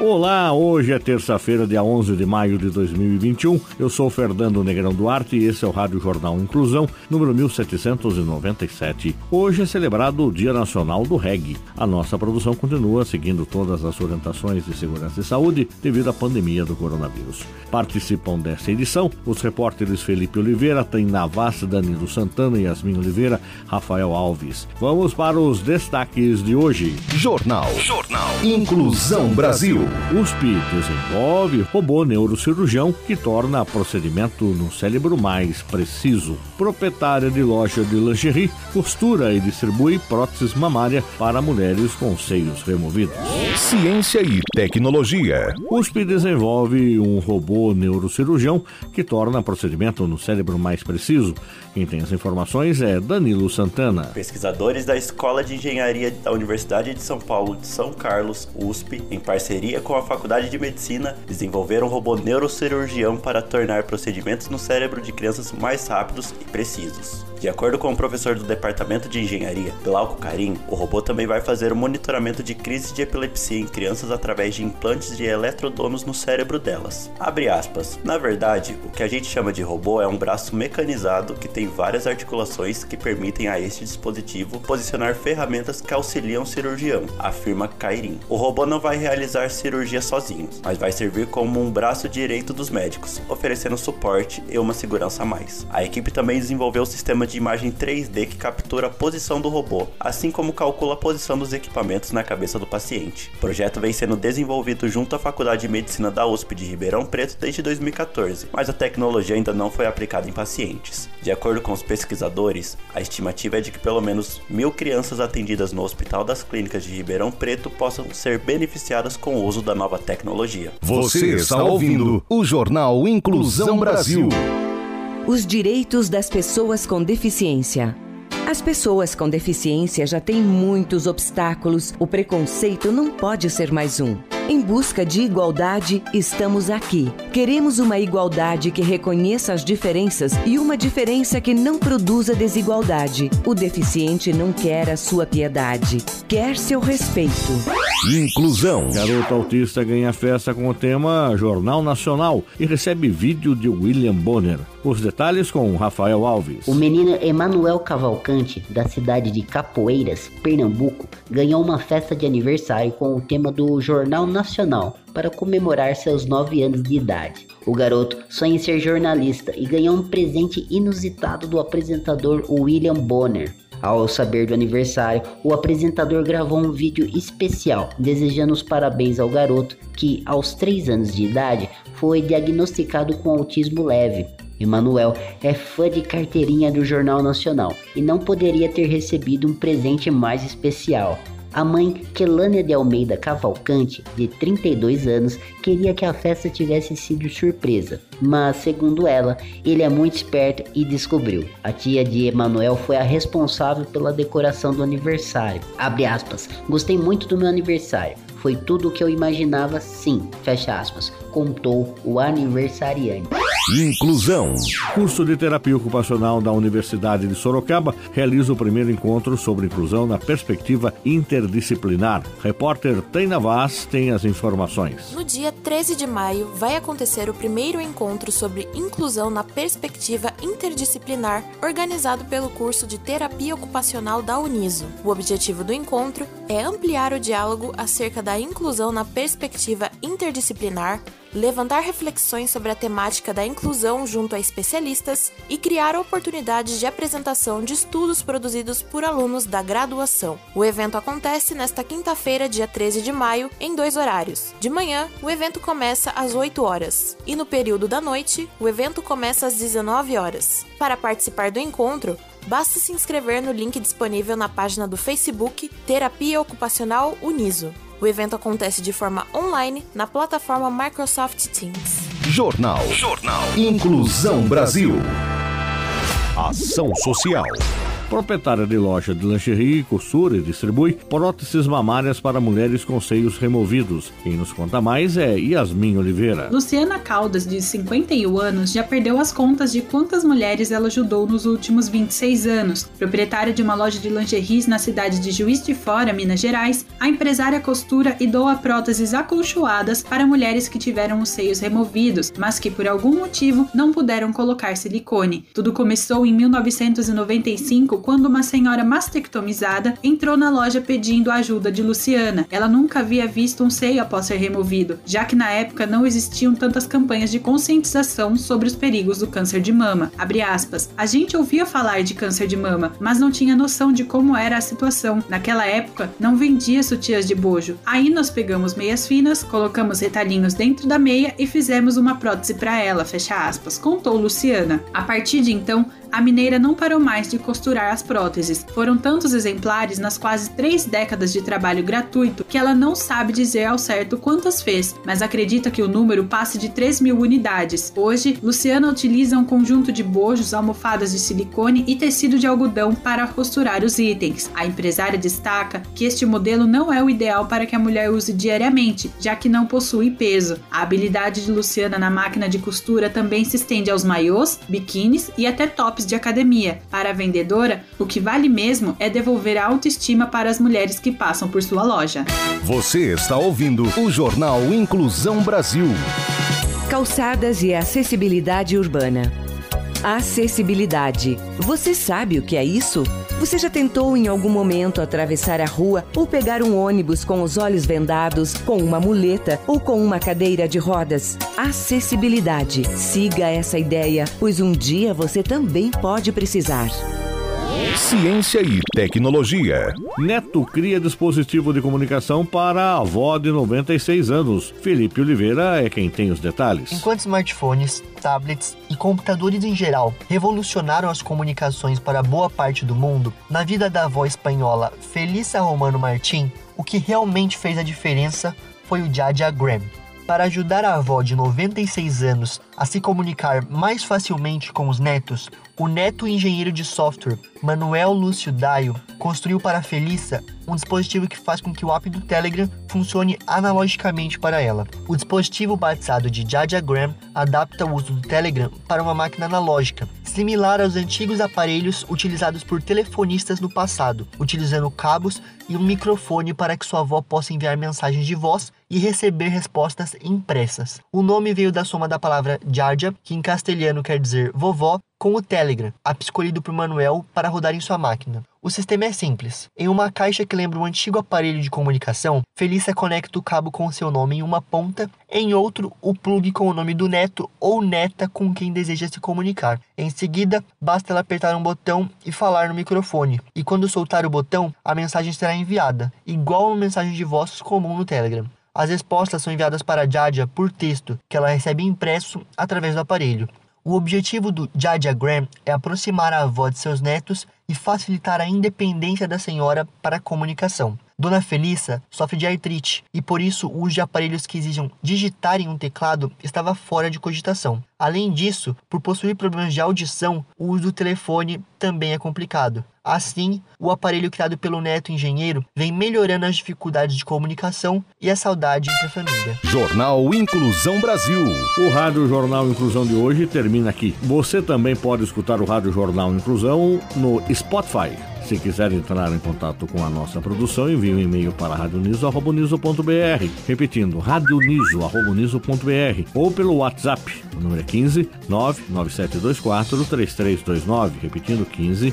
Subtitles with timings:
[0.00, 3.60] Olá, hoje é terça-feira, dia 11 de maio de 2021.
[3.78, 9.14] Eu sou Fernando Negrão Duarte e esse é o Rádio Jornal Inclusão, número 1797.
[9.30, 11.58] Hoje é celebrado o Dia Nacional do Reggae.
[11.76, 16.64] A nossa produção continua seguindo todas as orientações de segurança e saúde devido à pandemia
[16.64, 17.44] do coronavírus.
[17.70, 24.66] Participam dessa edição os repórteres Felipe Oliveira, Tem Navas, Danilo Santana, Yasmin Oliveira, Rafael Alves.
[24.80, 26.96] Vamos para os destaques de hoje.
[27.16, 27.68] Jornal.
[27.80, 28.30] Jornal.
[28.42, 29.89] Inclusão Brasil.
[30.12, 36.36] USP desenvolve robô neurocirurgião que torna procedimento no cérebro mais preciso.
[36.58, 43.14] Proprietária de loja de lingerie, costura e distribui próteses mamária para mulheres com seios removidos.
[43.56, 45.54] Ciência e tecnologia.
[45.70, 51.34] USP desenvolve um robô neurocirurgião que torna procedimento no cérebro mais preciso.
[51.72, 54.06] Quem tem as informações é Danilo Santana.
[54.06, 59.20] Pesquisadores da Escola de Engenharia da Universidade de São Paulo de São Carlos, USP, em
[59.20, 65.00] parceria com a Faculdade de Medicina, desenvolveram um robô neurocirurgião para tornar procedimentos no cérebro
[65.00, 67.24] de crianças mais rápidos e precisos.
[67.40, 71.40] De acordo com o professor do Departamento de Engenharia, Glauco Carim, o robô também vai
[71.40, 76.12] fazer o monitoramento de crise de epilepsia em crianças através de implantes de eletrodomos no
[76.12, 77.10] cérebro delas.
[77.18, 77.98] Abre aspas.
[78.04, 81.66] Na verdade, o que a gente chama de robô é um braço mecanizado que tem
[81.66, 88.20] várias articulações que permitem a este dispositivo posicionar ferramentas que auxiliam o cirurgião, afirma Kairin.
[88.28, 89.69] O robô não vai realizar cirurgia
[90.00, 95.22] sozinho, mas vai servir como um braço direito dos médicos, oferecendo suporte e uma segurança
[95.22, 95.66] a mais.
[95.70, 99.86] A equipe também desenvolveu o sistema de imagem 3D que captura a posição do robô,
[99.98, 103.30] assim como calcula a posição dos equipamentos na cabeça do paciente.
[103.36, 107.36] O projeto vem sendo desenvolvido junto à Faculdade de Medicina da USP de Ribeirão Preto
[107.38, 111.08] desde 2014, mas a tecnologia ainda não foi aplicada em pacientes.
[111.22, 115.72] De acordo com os pesquisadores, a estimativa é de que pelo menos mil crianças atendidas
[115.72, 119.98] no Hospital das Clínicas de Ribeirão Preto possam ser beneficiadas com o uso da nova
[119.98, 120.72] tecnologia.
[120.80, 124.28] Você está ouvindo o Jornal Inclusão Brasil.
[125.26, 127.94] Os direitos das pessoas com deficiência.
[128.46, 134.16] As pessoas com deficiência já têm muitos obstáculos, o preconceito não pode ser mais um.
[134.50, 137.08] Em busca de igualdade, estamos aqui.
[137.32, 143.30] Queremos uma igualdade que reconheça as diferenças e uma diferença que não produza desigualdade.
[143.46, 147.30] O deficiente não quer a sua piedade, quer seu respeito.
[148.12, 148.90] Inclusão.
[148.90, 154.58] Garota autista ganha festa com o tema Jornal Nacional e recebe vídeo de William Bonner.
[154.82, 156.66] Os detalhes com Rafael Alves.
[156.66, 163.14] O menino Emanuel Cavalcante, da cidade de Capoeiras, Pernambuco, ganhou uma festa de aniversário com
[163.14, 164.39] o tema do Jornal Nacional
[165.12, 167.46] para comemorar seus 9 anos de idade.
[167.66, 173.54] O garoto sonha em ser jornalista e ganhou um presente inusitado do apresentador William Bonner.
[173.82, 179.76] Ao saber do aniversário, o apresentador gravou um vídeo especial desejando os parabéns ao garoto
[179.96, 184.26] que, aos 3 anos de idade, foi diagnosticado com autismo leve.
[184.60, 190.10] Emanuel é fã de carteirinha do Jornal Nacional e não poderia ter recebido um presente
[190.10, 191.18] mais especial.
[191.52, 197.28] A mãe, Kelânia de Almeida Cavalcante, de 32 anos, queria que a festa tivesse sido
[197.28, 201.48] surpresa, mas, segundo ela, ele é muito esperto e descobriu.
[201.64, 205.60] A tia de Emanuel foi a responsável pela decoração do aniversário.
[205.76, 208.16] Abre aspas, gostei muito do meu aniversário.
[208.36, 213.28] Foi tudo o que eu imaginava, sim, fecha aspas, contou o aniversariante.
[213.68, 214.54] Inclusão.
[214.94, 220.18] Curso de Terapia Ocupacional da Universidade de Sorocaba realiza o primeiro encontro sobre inclusão na
[220.18, 222.22] perspectiva interdisciplinar.
[222.42, 225.12] Repórter Taina Vaz tem as informações.
[225.12, 231.44] No dia 13 de maio vai acontecer o primeiro encontro sobre inclusão na perspectiva interdisciplinar,
[231.62, 234.86] organizado pelo curso de Terapia Ocupacional da Uniso.
[235.04, 241.00] O objetivo do encontro é ampliar o diálogo acerca da inclusão na perspectiva interdisciplinar
[241.34, 247.62] levantar reflexões sobre a temática da inclusão junto a especialistas e criar oportunidades de apresentação
[247.62, 250.38] de estudos produzidos por alunos da graduação.
[250.54, 254.54] O evento acontece nesta quinta-feira, dia 13 de maio, em dois horários.
[254.60, 259.02] De manhã, o evento começa às 8 horas e no período da noite, o evento
[259.02, 260.66] começa às 19 horas.
[260.78, 266.40] Para participar do encontro, basta se inscrever no link disponível na página do Facebook Terapia
[266.40, 267.72] Ocupacional Uniso.
[268.00, 272.08] O evento acontece de forma online na plataforma Microsoft Teams.
[272.28, 272.80] Jornal.
[272.92, 273.42] Jornal.
[273.56, 274.94] Inclusão Brasil.
[276.36, 277.44] Ação Social.
[278.10, 284.12] Proprietária de loja de lingerie, costura e distribui próteses mamárias para mulheres com seios removidos.
[284.24, 286.48] Quem nos conta mais é Yasmin Oliveira.
[286.50, 291.46] Luciana Caldas, de 51 anos, já perdeu as contas de quantas mulheres ela ajudou nos
[291.46, 292.82] últimos 26 anos.
[292.98, 297.08] Proprietária de uma loja de lingeries na cidade de Juiz de Fora, Minas Gerais, a
[297.08, 302.72] empresária costura e doa próteses acolchoadas para mulheres que tiveram os seios removidos, mas que
[302.72, 305.44] por algum motivo não puderam colocar silicone.
[305.54, 311.82] Tudo começou em 1995 quando uma senhora mastectomizada entrou na loja pedindo a ajuda de
[311.82, 312.46] Luciana.
[312.50, 316.54] Ela nunca havia visto um seio após ser removido, já que na época não existiam
[316.54, 320.10] tantas campanhas de conscientização sobre os perigos do câncer de mama.
[320.40, 324.36] Aspas, a gente ouvia falar de câncer de mama, mas não tinha noção de como
[324.36, 325.22] era a situação.
[325.28, 327.78] Naquela época, não vendia sutiãs de bojo.
[327.84, 332.80] Aí nós pegamos meias finas, colocamos retalhinhos dentro da meia e fizemos uma prótese para
[332.80, 334.82] ela, fecha aspas, contou Luciana.
[334.94, 338.64] A partir de então, a mineira não parou mais de costurar as próteses.
[338.74, 343.64] Foram tantos exemplares nas quase três décadas de trabalho gratuito que ela não sabe dizer
[343.64, 347.92] ao certo quantas fez, mas acredita que o número passe de 3 mil unidades.
[347.96, 353.26] Hoje, Luciana utiliza um conjunto de bojos, almofadas de silicone e tecido de algodão para
[353.26, 354.50] costurar os itens.
[354.54, 358.32] A empresária destaca que este modelo não é o ideal para que a mulher use
[358.32, 360.58] diariamente, já que não possui peso.
[360.70, 365.46] A habilidade de Luciana na máquina de costura também se estende aos maiôs, biquínis e
[365.46, 366.80] até tops de academia.
[366.90, 371.12] Para a vendedora, o que vale mesmo é devolver a autoestima para as mulheres que
[371.12, 372.24] passam por sua loja.
[372.62, 375.86] Você está ouvindo o Jornal Inclusão Brasil.
[376.88, 379.32] Calçadas e acessibilidade urbana.
[380.02, 381.36] Acessibilidade.
[381.58, 383.04] Você sabe o que é isso?
[383.38, 387.58] Você já tentou em algum momento atravessar a rua ou pegar um ônibus com os
[387.58, 391.38] olhos vendados, com uma muleta ou com uma cadeira de rodas?
[391.56, 392.82] Acessibilidade.
[392.96, 396.88] Siga essa ideia, pois um dia você também pode precisar.
[397.96, 399.92] Ciência e tecnologia.
[400.18, 404.72] Neto cria dispositivo de comunicação para a avó de 96 anos.
[404.80, 406.92] Felipe Oliveira é quem tem os detalhes.
[406.92, 413.32] Enquanto smartphones, tablets e computadores em geral revolucionaram as comunicações para boa parte do mundo,
[413.48, 418.54] na vida da avó espanhola Felícia Romano Martim, o que realmente fez a diferença
[418.84, 419.80] foi o Diagram.
[420.26, 425.50] Para ajudar a avó de 96 anos a se comunicar mais facilmente com os netos,
[425.80, 431.58] o neto engenheiro de software Manuel Lúcio Daio construiu para Felícia um dispositivo que faz
[431.62, 434.86] com que o app do Telegram funcione analogicamente para ela.
[435.08, 440.82] O dispositivo batizado de Jadiagram adapta o uso do Telegram para uma máquina analógica, similar
[440.82, 446.84] aos antigos aparelhos utilizados por telefonistas no passado, utilizando cabos e um microfone para que
[446.84, 451.00] sua avó possa enviar mensagens de voz e receber respostas impressas.
[451.10, 455.34] O nome veio da soma da palavra Jarja, que em castelhano quer dizer vovó, com
[455.34, 458.42] o Telegram, app escolhido por Manuel para rodar em sua máquina.
[458.62, 459.68] O sistema é simples.
[459.76, 463.92] Em uma caixa que lembra um antigo aparelho de comunicação, Felícia conecta o cabo com
[463.92, 467.82] seu nome em uma ponta, em outro, o plug com o nome do neto ou
[467.82, 469.78] neta com quem deseja se comunicar.
[469.96, 474.30] Em seguida, basta ela apertar um botão e falar no microfone, e quando soltar o
[474.30, 478.46] botão, a mensagem será enviada, igual uma mensagem de voz comum no Telegram.
[478.74, 483.00] As respostas são enviadas para a Jadia por texto, que ela recebe impresso através do
[483.00, 483.48] aparelho.
[483.82, 489.26] O objetivo do Jadiagram é aproximar a avó de seus netos e facilitar a independência
[489.26, 490.98] da senhora para a comunicação.
[491.20, 495.60] Dona Felícia sofre de artrite e por isso o uso de aparelhos que exijam digitar
[495.60, 497.84] em um teclado estava fora de cogitação.
[497.98, 502.82] Além disso, por possuir problemas de audição, o uso do telefone também é complicado.
[503.04, 508.36] Assim, o aparelho criado pelo neto engenheiro vem melhorando as dificuldades de comunicação e a
[508.36, 509.58] saudade entre a família.
[509.64, 511.44] Jornal Inclusão Brasil.
[511.76, 514.16] O Rádio Jornal Inclusão de hoje termina aqui.
[514.22, 518.16] Você também pode escutar o Rádio Jornal Inclusão no Spotify
[518.50, 523.46] se quiser entrar em contato com a nossa produção, envie um e-mail para radioniso.br.
[523.68, 527.22] Repetindo, radioniso.br ou pelo WhatsApp.
[527.56, 531.18] O número é 15 99724 3329.
[531.22, 532.12] Repetindo, 15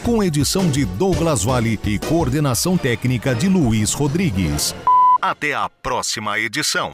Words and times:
com 0.00 0.22
edição 0.22 0.70
de 0.70 0.84
Douglas 0.84 1.44
Vale 1.44 1.78
e 1.84 1.98
coordenação 1.98 2.76
técnica 2.76 3.34
de 3.34 3.48
Luiz 3.48 3.92
Rodrigues. 3.92 4.74
Até 5.20 5.54
a 5.54 5.68
próxima 5.68 6.38
edição. 6.38 6.88